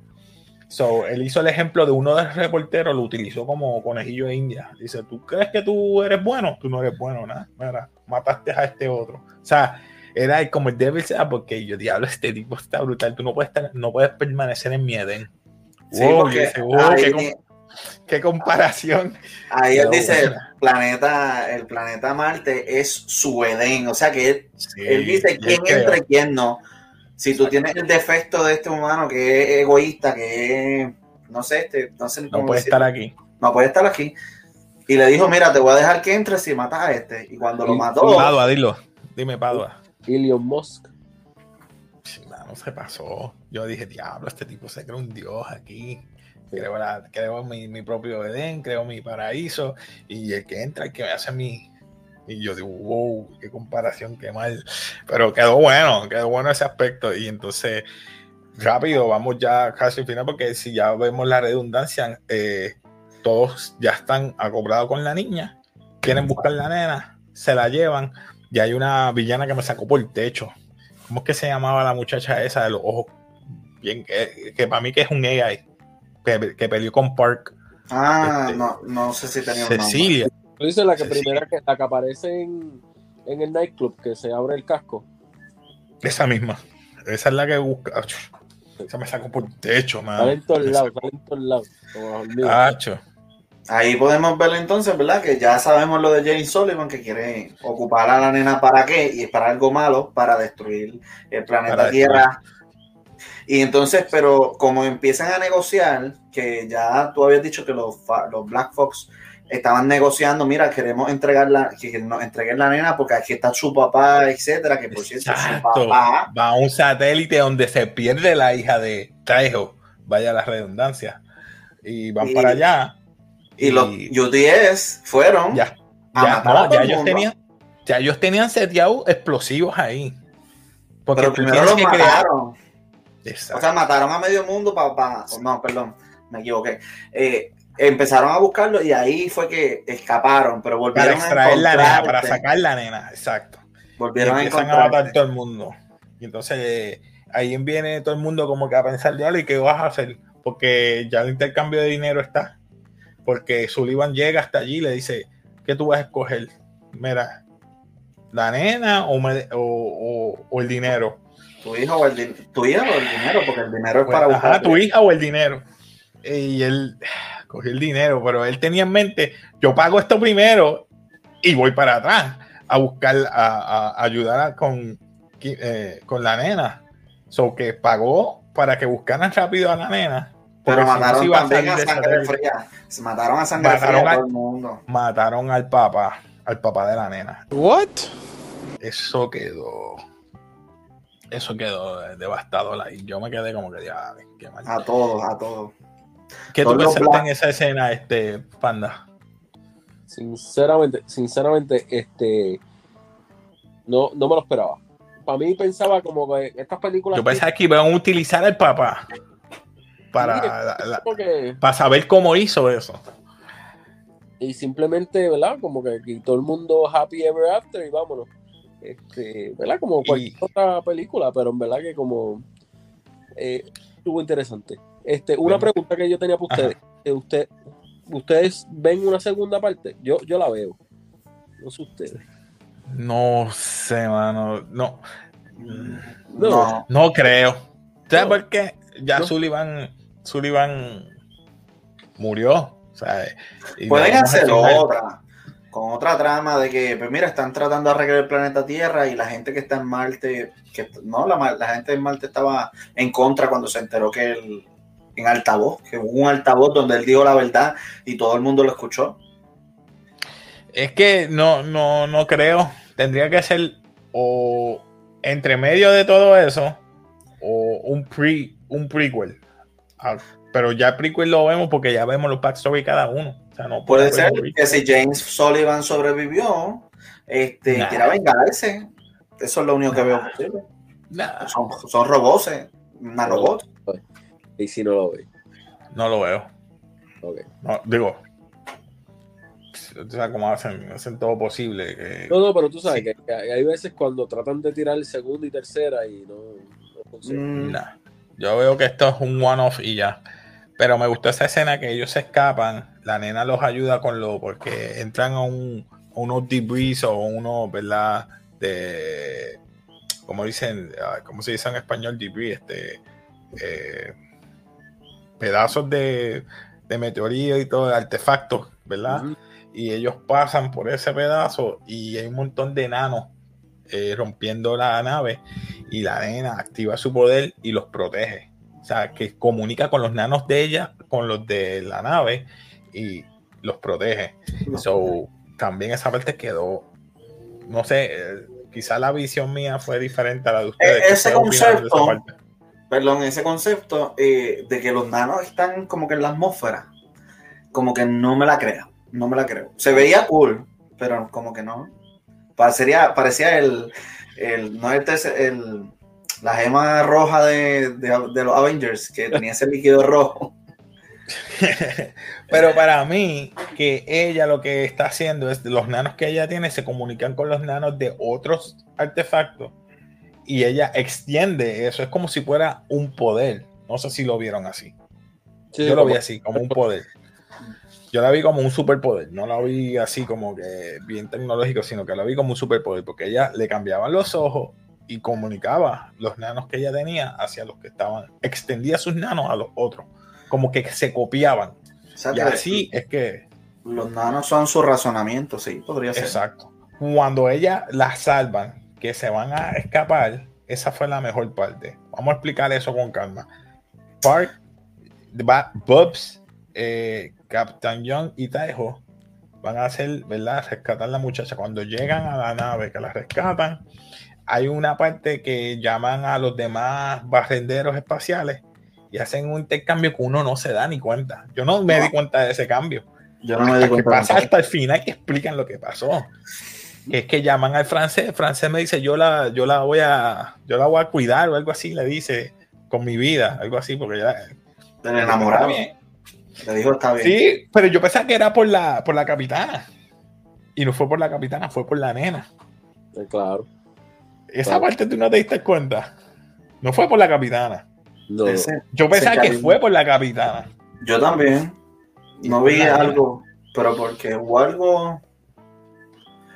[0.70, 4.36] So, él hizo el ejemplo de uno de los reporteros, lo utilizó como conejillo de
[4.36, 4.70] India.
[4.80, 6.58] Dice, ¿tú crees que tú eres bueno?
[6.62, 7.50] Tú no eres bueno, nada.
[7.60, 9.16] Mira, mataste a este otro.
[9.42, 9.82] O sea,
[10.16, 13.14] era como el Devil sea porque yo, diablo, este tipo está brutal.
[13.14, 15.30] Tú no puedes, estar- no puedes permanecer en mi Edén.
[15.92, 17.34] Sí, Wow, porque wow, ahí-
[18.06, 19.18] qué, com- qué comparación.
[19.50, 23.88] Ahí él dice, el planeta, el planeta Marte es su Edén.
[23.88, 26.60] O sea que él, Sí, él dice quién entra y quién no.
[27.16, 30.94] Si tú tienes el defecto de este humano que es egoísta, que es,
[31.30, 33.16] no sé, este, no sé No puede estar aquí.
[33.42, 34.14] no puede estar aquí.
[34.88, 37.28] Y le dijo, mira, te voy a dejar que entres si matas a este.
[37.30, 38.78] Y cuando lo mató, Padua, dilo.
[39.16, 39.82] Dime, Padua.
[40.06, 40.88] Elon Musk.
[42.04, 43.34] Sí, mano, se pasó.
[43.52, 46.00] Yo dije, diablo, este tipo se cree un dios aquí.
[46.50, 49.76] Creo, mi, mi propio Edén, creo mi paraíso.
[50.08, 51.72] Y el que entra, el que me hace mi.
[52.28, 54.64] Y yo digo, wow, qué comparación, qué mal.
[55.08, 57.16] Pero quedó bueno, quedó bueno ese aspecto.
[57.16, 57.84] Y entonces,
[58.58, 62.76] rápido, vamos ya casi al final, porque si ya vemos la redundancia, eh,
[63.24, 65.62] todos ya están acoplados con la niña,
[66.02, 68.12] quieren buscar la nena, se la llevan.
[68.52, 70.50] Y hay una villana que me sacó por el techo.
[71.08, 73.06] ¿Cómo es que se llamaba la muchacha esa de los ojos?
[73.82, 75.67] Bien, que, que para mí que es un AI,
[76.28, 77.54] que, que peleó con Park.
[77.90, 79.86] ah, este, no, no sé si tenía un nombre.
[79.86, 80.28] Cecilia.
[80.58, 82.82] Tú dices la que primera que, la que aparece en,
[83.26, 85.06] en el nightclub, que se abre el casco.
[86.02, 86.58] Esa misma.
[87.06, 87.94] Esa es la que busca.
[87.96, 88.14] Ach,
[88.80, 90.18] Esa me sacó por el techo, man.
[90.18, 91.70] Sale en todos lados, en todos lados.
[92.50, 93.00] Acho.
[93.70, 95.22] Ahí podemos ver entonces, ¿verdad?
[95.22, 99.12] Que ya sabemos lo de James Sullivan, que quiere ocupar a la nena para qué,
[99.14, 102.42] y es para algo malo, para destruir el planeta Para Tierra.
[103.46, 107.98] Y entonces, pero como empiezan a negociar, que ya tú habías dicho que los,
[108.32, 109.10] los Black Fox
[109.50, 114.30] estaban negociando, mira, queremos entregarla, que nos entreguen la nena porque aquí está su papá,
[114.30, 118.78] etcétera, que por cierto, su papá, Va a un satélite donde se pierde la hija
[118.80, 119.76] de Trejo.
[120.06, 121.22] Vaya la redundancia.
[121.84, 122.96] Y van Y- para allá.
[123.56, 125.74] y los UTS fueron Ya,
[126.14, 127.34] a ya, matar a no, todo ya el ellos tenían,
[127.86, 130.14] ya ellos tenían seteados explosivos ahí.
[131.06, 132.54] Porque pero primero los que crear- mataron.
[133.30, 133.58] Exacto.
[133.58, 135.26] O sea, mataron a medio mundo para...
[135.42, 135.96] no, perdón,
[136.30, 136.80] me equivoqué.
[137.12, 141.76] Eh, empezaron a buscarlo y ahí fue que escaparon, pero para volvieron a extraer la
[141.76, 143.60] nena, para sacar la nena, exacto.
[143.94, 145.14] Y Volvieron a empiezan a matar encontrarse.
[145.14, 145.76] todo el mundo.
[146.20, 147.02] Y entonces eh,
[147.34, 150.18] ahí viene todo el mundo como que a pensar, ¿y qué vas a hacer?
[150.44, 152.58] Porque ya el intercambio de dinero está.
[153.26, 155.26] Porque Sullivan llega hasta allí y le dice,
[155.66, 156.48] ¿qué tú vas a escoger?
[156.94, 157.44] Mira,
[158.32, 161.20] la nena o, me- o, o- o el dinero.
[161.68, 164.16] Tu hijo o el, din- tu hija o el dinero, porque el dinero es Pues,
[164.20, 164.62] para ajá, buscar.
[164.62, 165.64] tu hija o el dinero.
[166.24, 166.98] Y él
[167.48, 170.88] cogió el dinero, pero él tenía en mente, yo pago esto primero
[171.42, 174.98] y voy para atrás a buscar, a, a ayudar a- con,
[175.42, 176.84] eh, con la nena.
[177.30, 180.32] So que pagó para que buscaran rápido a la nena.
[180.66, 182.68] Pero porque si no mataron a sangre fría.
[182.90, 184.82] Se mataron a sangre Mataron fría a a- todo el mundo.
[184.88, 187.48] Mataron al papá, al papá de la nena.
[187.52, 187.88] What?
[188.82, 189.96] Eso quedó.
[191.30, 193.02] Eso quedó devastador ahí.
[193.06, 194.64] Yo me quedé como que, ya, qué mal.
[194.68, 195.72] A todos, a todos.
[196.54, 199.08] ¿Qué tú pensaste en esa escena, este panda?
[200.06, 202.60] Sinceramente, sinceramente, este
[203.86, 204.78] no, no me lo esperaba.
[205.26, 209.08] Para mí pensaba como que estas películas Yo pensaba que iban a utilizar al papá
[210.12, 212.94] para, Sí, la- la- como que- para saber cómo hizo eso.
[214.40, 215.58] y simplemente, ¿verdad?
[215.60, 218.28] Como que aquí todo el mundo happy ever after y vámonos.
[218.82, 219.80] Este, ¿verdad?
[219.80, 222.42] Como cualquier Y- otra película, pero en verdad que como
[223.36, 223.64] eh,
[223.98, 224.78] estuvo interesante.
[225.04, 225.60] Este, una Bueno.
[225.60, 226.78] pregunta que yo tenía para ustedes.
[227.04, 227.50] Eh, usted,
[228.10, 229.98] ¿Ustedes ven una segunda parte?
[230.02, 230.78] Yo, yo la veo.
[231.62, 232.16] No sé ustedes.
[232.96, 234.62] No sé, mano.
[234.72, 235.02] No,
[235.58, 236.50] No.
[236.50, 236.86] No.
[236.88, 237.56] no creo.
[238.10, 238.30] ¿Sabes No.
[238.30, 238.76] por qué?
[239.02, 239.26] Ya No.
[239.26, 239.90] Sullivan,
[240.24, 241.10] Sullivan
[242.18, 242.74] murió.
[242.94, 243.36] ¿sabes?
[243.78, 245.22] Y Pueden hacer otra,
[245.78, 249.16] con otra trama de que, pues mira, están tratando de arreglar el planeta Tierra y
[249.16, 253.48] la gente que está en Marte, que no, la, gente en Marte estaba en contra
[253.48, 254.66] cuando se enteró que el,
[255.16, 258.64] en altavoz, que hubo un altavoz donde él dijo la verdad y todo el mundo
[258.64, 259.20] lo escuchó.
[260.74, 262.72] Es que no, no, no creo.
[262.96, 263.74] Tendría que ser
[264.14, 264.82] o
[265.22, 266.76] entre medio de todo eso
[267.40, 269.40] o un pre, un prequel.
[270.00, 270.18] Ah,
[270.52, 273.47] pero ya el prequel lo vemos porque ya vemos los backstory cada uno.
[273.58, 276.90] O sea, no Puede ser que si James Sullivan sobrevivió,
[277.26, 277.90] este, Nah.
[277.90, 278.88] quiera vengarse.
[279.40, 280.64] Eso es lo único que veo posible.
[281.10, 283.68] Nah, Son, son robots, eh, nanobots.
[284.60, 285.28] Y si no lo ve.
[285.96, 286.46] no lo veo.
[287.22, 287.40] Ok.
[287.64, 288.16] No, digo,
[290.06, 291.96] o sea, como hacen, hacen todo posible.
[291.96, 293.06] que- No, no, pero tú sabes Sí.
[293.06, 297.42] que, que hay veces cuando tratan de tirar segunda y tercera y no, no funciona.
[297.42, 297.96] Mm, Nah.
[298.38, 300.22] Yo veo que esto es un one-off y ya.
[300.78, 304.42] Pero me gustó esa escena que ellos se escapan, la nena los ayuda con lo,
[304.42, 308.28] porque entran a, un, a unos debris o unos, ¿verdad?
[308.60, 309.58] De,
[310.26, 310.92] como dicen,
[311.24, 312.56] ¿cómo se dice en español debris?
[312.56, 313.00] Este,
[313.64, 314.14] eh,
[315.40, 316.44] pedazos de,
[316.90, 319.24] de meteorito y todo, de artefactos, ¿verdad?
[319.74, 323.28] Y ellos pasan por ese pedazo y hay un montón de enanos
[323.90, 325.40] eh, rompiendo la nave
[325.90, 328.52] y la nena activa su poder y los protege.
[328.82, 332.48] O sea, que comunica con los nanos de ella, con los de la nave
[332.94, 333.24] y
[333.62, 334.36] los protege.
[334.78, 336.84] So, también esa parte quedó,
[337.68, 340.98] no sé, eh, quizá la visión mía fue diferente a la de ustedes.
[340.98, 342.24] E- ¿Qué ese ustedes esa concepto-
[342.90, 346.88] perdón, ese concepto eh, de que los nanos están como que en la atmósfera,
[347.72, 349.72] como que no me la creo, no me la creo.
[349.78, 350.66] Se veía cool,
[350.98, 351.90] pero como que no.
[352.56, 353.92] Parecería, parecía el,
[354.38, 355.92] el, no este es el,
[356.42, 360.56] la gema roja de, de- de los Avengers, que tenía ese líquido rojo.
[362.50, 366.72] Pero para mí, que ella lo que está haciendo es los nanos que ella tiene
[366.72, 369.72] se comunican con los nanos de otros artefactos
[370.46, 372.04] y ella extiende eso.
[372.04, 373.66] Es como si fuera un poder.
[373.90, 374.94] No sé si lo vieron así.
[375.74, 377.04] Sí, Yo lo como- vi así, como un poder.
[378.12, 379.32] Yo la vi como un superpoder.
[379.34, 383.04] No la vi así como que bien tecnológico, sino que la vi como un superpoder
[383.04, 384.72] porque ella le cambiaban los ojos
[385.10, 388.26] y comunicaba los nanos que ella tenía hacia los que estaban.
[388.42, 390.06] Extendía sus nanos a los otros.
[390.50, 391.72] Como que se copiaban.
[391.72, 393.48] O sea, Y así es que,
[393.86, 396.24] los nanos son su razonamiento, sí, podría ser.
[396.24, 396.72] exacto.
[397.00, 401.98] Cuando ella la salvan, que se van a escapar, esa fue la mejor parte.
[402.12, 403.48] Vamos a explicar eso con calma.
[404.22, 404.60] Park,
[405.86, 409.02] Bubs, eh, Captain Young y Taiho
[409.62, 410.66] van a hacer, ¿verdad?
[410.70, 411.56] Rescatar a la muchacha.
[411.56, 413.86] Cuando llegan a la nave que la rescatan,
[414.46, 418.62] hay una parte que llaman a los demás barrenderos espaciales
[419.12, 421.46] y hacen un intercambio que uno no se da ni cuenta.
[421.56, 422.04] Yo no me No.
[422.06, 423.04] di cuenta de ese cambio.
[423.44, 424.10] Yo no me di Hasta que cuenta.
[424.22, 426.26] pasa hasta el final que explican lo que pasó.
[427.10, 430.00] Que es que llaman al francés, el francés me dice, yo la, yo la voy
[430.00, 432.54] a, yo la voy a cuidar o algo así, le dice,
[432.90, 434.36] con mi vida, algo así, porque ya.
[435.04, 435.70] Del enamorado.
[435.70, 437.26] Le dijo, está bien.
[437.26, 439.86] Sí, pero yo pensaba que era por la, por la capitana.
[440.76, 442.48] Y no fue por la capitana, fue por la nena.
[443.16, 443.66] Eh, Claro.
[444.50, 444.82] Esa Claro.
[444.82, 446.16] parte tú no te diste cuenta.
[446.82, 447.88] No fue por la capitana.
[448.48, 450.66] Ese- Yo pensaba que fue por la capitana.
[451.06, 451.74] Yo también.
[452.44, 455.22] No vi algo, pero porque hubo algo.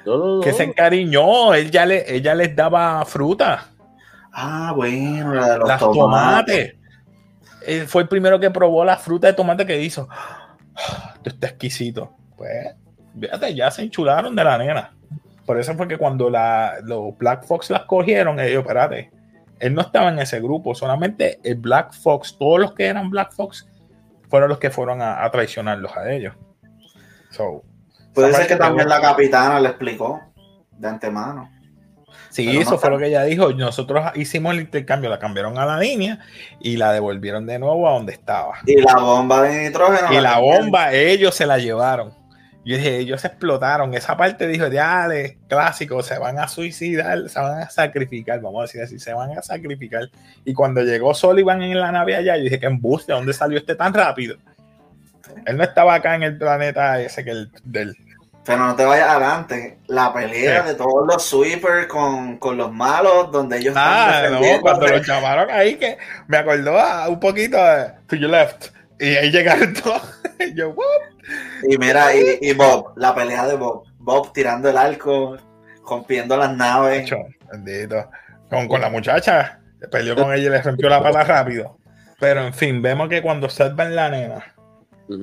[0.05, 0.41] No, no, no.
[0.41, 3.67] que se encariñó, él ya le, ella les daba fruta,
[4.33, 5.97] Ah, bueno, la de los las tomates.
[5.99, 6.75] tomates.
[7.67, 10.07] Él fue el primero que probó la fruta de tomate que hizo.
[11.15, 12.11] Esto está exquisito.
[12.37, 12.73] Pues,
[13.19, 14.93] fíjate, ya se enchularon de la nena.
[15.45, 19.11] Por eso fue que cuando la, los Black Fox las cogieron, ellos, espérate,
[19.61, 23.31] él no estaba en ese grupo, solamente el Black Fox, todos los que eran Black
[23.31, 23.67] Fox
[24.29, 26.35] fueron los que fueron a, a traicionarlos a ellos.
[27.29, 27.63] So,
[28.13, 30.21] Puede ser que también la capitana le explicó
[30.71, 31.49] de antemano.
[32.29, 33.51] Sí, Pero eso no fue lo que ella dijo.
[33.51, 36.19] Nosotros hicimos el intercambio, la cambiaron a la línea
[36.59, 38.59] y la devolvieron de nuevo a donde estaba.
[38.65, 40.13] Y la bomba de nitrógeno.
[40.13, 42.13] Y la bomba, ellos se la llevaron.
[42.63, 43.93] Yo dije, ellos se explotaron.
[43.95, 48.59] Esa parte dijo, ya, de clásico, se van a suicidar, se van a sacrificar, vamos
[48.59, 50.09] a decir así, se van a sacrificar.
[50.45, 53.13] Y cuando llegó Sullivan en la nave allá, yo dije, ¿qué embuste?
[53.13, 54.37] ¿Dónde salió este tan rápido?
[55.45, 57.95] Él no estaba acá en el planeta ese que el del.
[58.45, 59.77] Pero no te vayas adelante.
[59.87, 64.61] La pelea de todos los sweepers con, con los malos, donde ellos Ah, están no,
[64.61, 65.97] cuando lo llamaron ahí, que
[66.27, 68.67] me acordó a un poquito de To Your Left.
[68.99, 70.01] Y ahí llegaron todos.
[70.55, 71.10] Yo, ¿what?
[71.69, 73.83] Y mira, y, y Bob, la pelea de Bob.
[73.99, 75.37] Bob tirando el arco,
[75.87, 77.09] rompiendo las naves.
[77.51, 78.09] Bendito.
[78.49, 79.59] Con, con la muchacha,
[79.91, 81.77] peleó con ella y le rompió la pala rápido.
[82.19, 84.55] Pero en fin, vemos que cuando salvan la nena,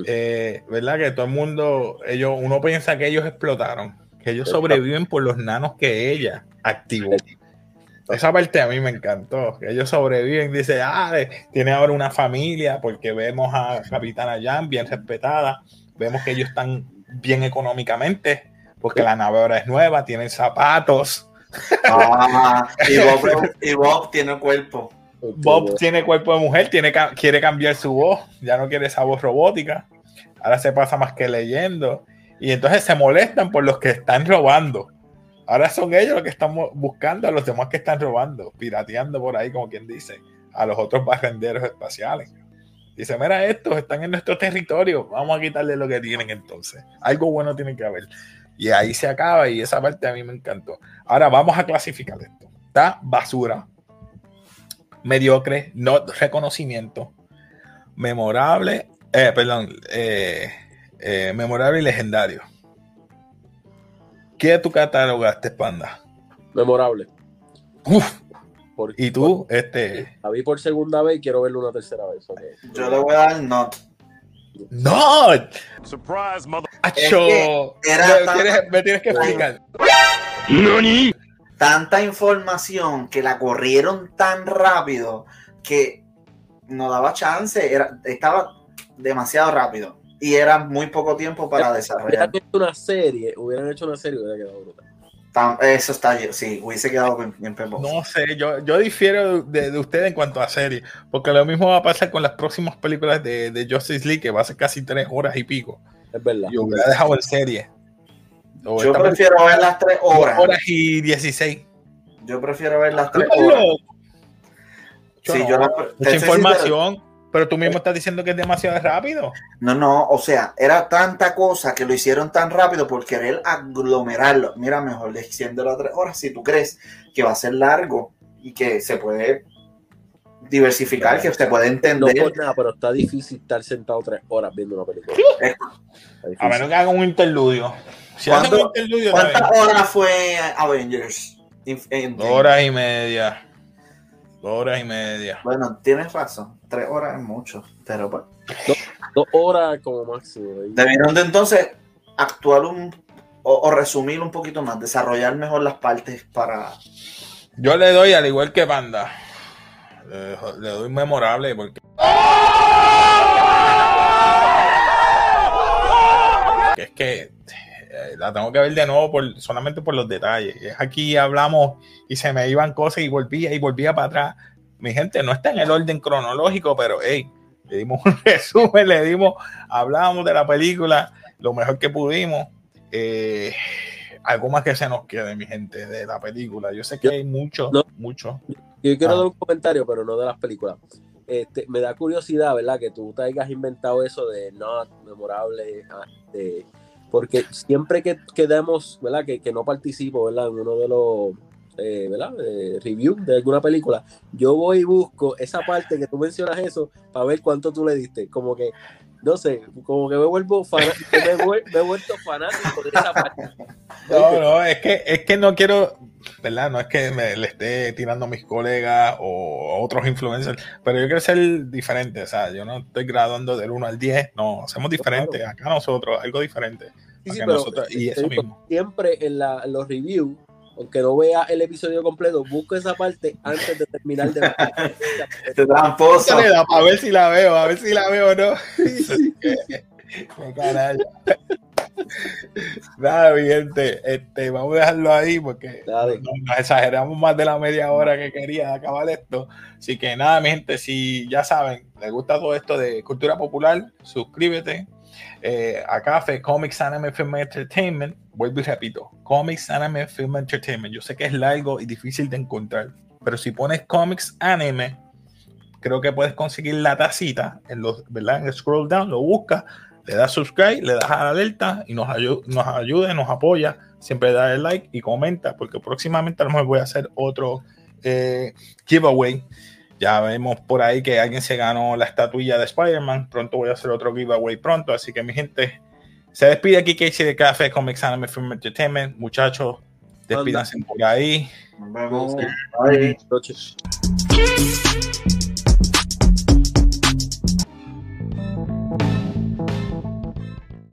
[0.07, 0.99] eh, ¿verdad?
[0.99, 5.37] Que todo el mundo, ellos, uno piensa que ellos explotaron, que ellos sobreviven por los
[5.37, 7.15] nanos que ella activó.
[8.09, 12.11] Esa parte a mí me encantó, que ellos sobreviven, dice, ah, eh, tiene ahora una
[12.11, 15.61] familia, porque vemos a Capitana Jan bien respetada,
[15.99, 21.29] vemos que ellos están bien económicamente, porque la nave ahora es nueva, tienen zapatos,
[21.85, 24.91] Ah, y, Bob, y Bob tiene cuerpo.
[25.21, 29.21] Bob tiene cuerpo de mujer, tiene, quiere cambiar su voz, ya no quiere esa voz
[29.21, 29.87] robótica.
[30.41, 32.05] Ahora se pasa más que leyendo.
[32.41, 34.89] Y entonces se molestan por los que están robando.
[35.47, 39.37] Ahora son ellos los que están buscando a los demás que están robando, pirateando por
[39.37, 40.21] ahí, como quien dice,
[40.53, 42.33] a los otros barrenderos espaciales.
[42.99, 46.83] Dice, mira, estos están en nuestro territorio, vamos a quitarle lo que tienen entonces.
[47.01, 48.09] Algo bueno tiene que haber.
[48.57, 50.81] Y ahí se acaba y esa parte a mí me encantó.
[51.07, 52.51] Ahora vamos a clasificar esto.
[52.67, 53.69] Está basura,
[55.05, 57.15] mediocre, no reconocimiento,
[57.95, 60.51] memorable, eh, perdón, eh,
[60.99, 62.43] eh, memorable y legendario.
[64.37, 66.01] ¿Qué tú catalogaste, Panda?
[66.53, 67.07] Memorable.
[67.85, 68.23] Uf,
[68.97, 72.27] Y tú, este, La vi por segunda vez y quiero verla una tercera vez.
[72.73, 73.71] Yo le voy a dar no.
[74.71, 75.29] no,
[75.83, 76.71] Surprise, mother.
[76.83, 77.27] Acho,
[77.83, 79.62] que era me, tan- tienes, me tienes que explicar.
[81.57, 85.27] Tanta información que la corrieron tan rápido
[85.62, 86.05] que
[86.69, 87.73] no daba chance.
[87.75, 88.53] Era, estaba
[88.97, 89.99] demasiado rápido.
[90.21, 92.09] Y era muy poco tiempo para desarrollar.
[92.09, 94.88] Hubieran hecho una serie, hubieran hecho una serie, hubiera quedado brutal.
[95.61, 97.55] Eso está, sí, hubiese quedado bien, bien.
[97.71, 101.69] No sé, yo, yo difiero de, de usted en cuanto a serie, porque lo mismo
[101.69, 104.57] va a pasar con las próximas películas de, de Justice League, que va a ser
[104.57, 105.81] casi tres horas y pico.
[106.12, 106.49] Es verdad.
[106.51, 107.71] Yo hubiera dejado en serie.
[108.64, 110.38] O Yo prefiero ver las tres horas.
[110.41, 111.61] horas y 16.
[112.25, 113.62] Yo prefiero ver las tres horas.
[115.23, 116.37] Sí, no, yo la- te Mucha soy sincero.
[116.37, 119.33] información, pero tú mismo estás diciendo que es demasiado rápido.
[119.61, 124.55] No, no, o sea, era tanta cosa que lo hicieron tan rápido por querer aglomerarlo.
[124.57, 126.79] Mira, mejor extiéndelo a tres horas si tú crees
[127.14, 129.45] que va a ser largo y que se puede
[130.49, 132.23] diversificar, que se puede No entender.
[132.23, 135.17] por nada, pero está difícil estar sentado tres horas viendo una película.
[136.38, 137.75] A menos que hagan un interludio.
[138.17, 141.37] Si hacen ¿Cuánto- un interludio, está ¿Cuántas horas fue Avengers?
[142.19, 143.47] Horas y media.
[144.40, 145.40] Dos horas y media.
[145.42, 148.22] Bueno, tienes razón, tres horas es mucho, pero pues,
[149.14, 150.62] Dos horas como máximo.
[150.62, 150.68] ahí.
[150.72, 151.70] debieron de entonces
[152.16, 152.94] actuar un
[153.42, 156.72] o, o resumir un poquito más, desarrollar mejor las partes para
[157.57, 159.11] Yo le doy, al igual que Panda,
[160.09, 161.80] le, le doy memorable porque.
[166.76, 167.32] que es que eh,
[168.17, 170.57] la tengo que ver de nuevo por, solamente por los detalles.
[170.63, 174.37] Es Aquí hablamos y se me iban cosas y volvía y volvía para atrás.
[174.79, 177.31] Mi gente no está en el orden cronológico, pero hey,
[177.69, 179.35] le dimos un resumen, le dimos,
[179.69, 182.47] hablamos de la película lo mejor que pudimos.
[182.93, 183.53] Eh,
[184.25, 186.73] algo más que se nos quede, mi gente, de la película.
[186.73, 187.85] Yo sé que Yo- hay mucho, no.
[187.97, 188.41] mucho.
[188.83, 189.17] Yo quiero Ah.
[189.17, 190.77] dar un comentario, pero no de las películas.
[191.27, 192.79] Este, me da curiosidad, ¿verdad?
[192.79, 196.65] Que tú te hayas inventado eso de not memorable, ah, de-
[197.11, 199.25] porque siempre que, que demos, ¿verdad?
[199.25, 200.49] Que, que no participo, ¿verdad?
[200.49, 201.33] En uno de los,
[201.79, 202.35] eh, ¿verdad?
[202.41, 206.91] Eh, review de alguna película, yo voy y busco esa parte que tú mencionas eso
[207.13, 208.29] para ver cuánto tú le diste.
[208.29, 208.71] Como que
[209.23, 213.43] no sé, como que me vuelvo fanático, me, he vuelto fanático de esa parte.
[214.09, 215.97] No, no, es que, es que no quiero,
[216.43, 216.71] ¿verdad?
[216.71, 221.07] No es que me le esté tirando a mis colegas o otros influencers, pero yo
[221.07, 224.91] quiero ser diferente, o sea, yo no estoy graduando del 1 al 10, no, hacemos
[224.91, 226.93] diferente, acá nosotros, algo diferente.
[227.25, 228.64] Sí, sí, pero, y eso mismo.
[228.69, 230.37] Siempre en, la, en los reviews
[230.79, 234.41] aunque no vea el episodio completo, busco esa parte antes de terminar de
[235.66, 236.39] tramposo.
[236.39, 238.55] A ver si la veo, a ver si la veo o no.
[240.09, 241.58] Qué
[242.99, 248.16] Nada, gente, este, vamos a dejarlo ahí porque nos exageramos más de la media hora
[248.16, 249.49] que quería acabar esto.
[249.76, 253.92] Así que nada, mi gente, si ya saben, les gusta todo esto de cultura popular,
[254.03, 254.86] suscríbete,
[255.42, 260.94] eh, a Café Comics Anime Film Entertainment, vuelvo y repito, Comics Anime Film Entertainment.
[260.94, 262.90] Yo sé que es largo y difícil de encontrar,
[263.24, 264.96] pero si pones Comics Anime,
[265.80, 268.40] creo que puedes conseguir la tacita en los, ¿verdad?
[268.40, 269.64] En el scroll down, lo buscas,
[270.09, 273.79] le das subscribe, le das a la alerta y nos, ayuda, nos ayuda, nos apoya.
[274.01, 277.63] Siempre da el like y comenta, porque próximamente a lo mejor voy a hacer otro
[278.03, 278.55] eh,
[278.87, 279.45] giveaway
[279.99, 283.29] ya vemos por ahí que alguien se ganó la estatuilla de Spider-Man.
[283.31, 284.93] Pronto voy a hacer otro giveaway pronto.
[284.93, 285.81] Así que mi gente,
[286.33, 289.17] se despide aquí Casey de Café Comics Anime Film Entertainment.
[289.17, 289.79] Muchachos,
[290.29, 291.51] despídanse por ahí.
[291.79, 292.37] Nos vemos.
[292.85, 293.17] Bye.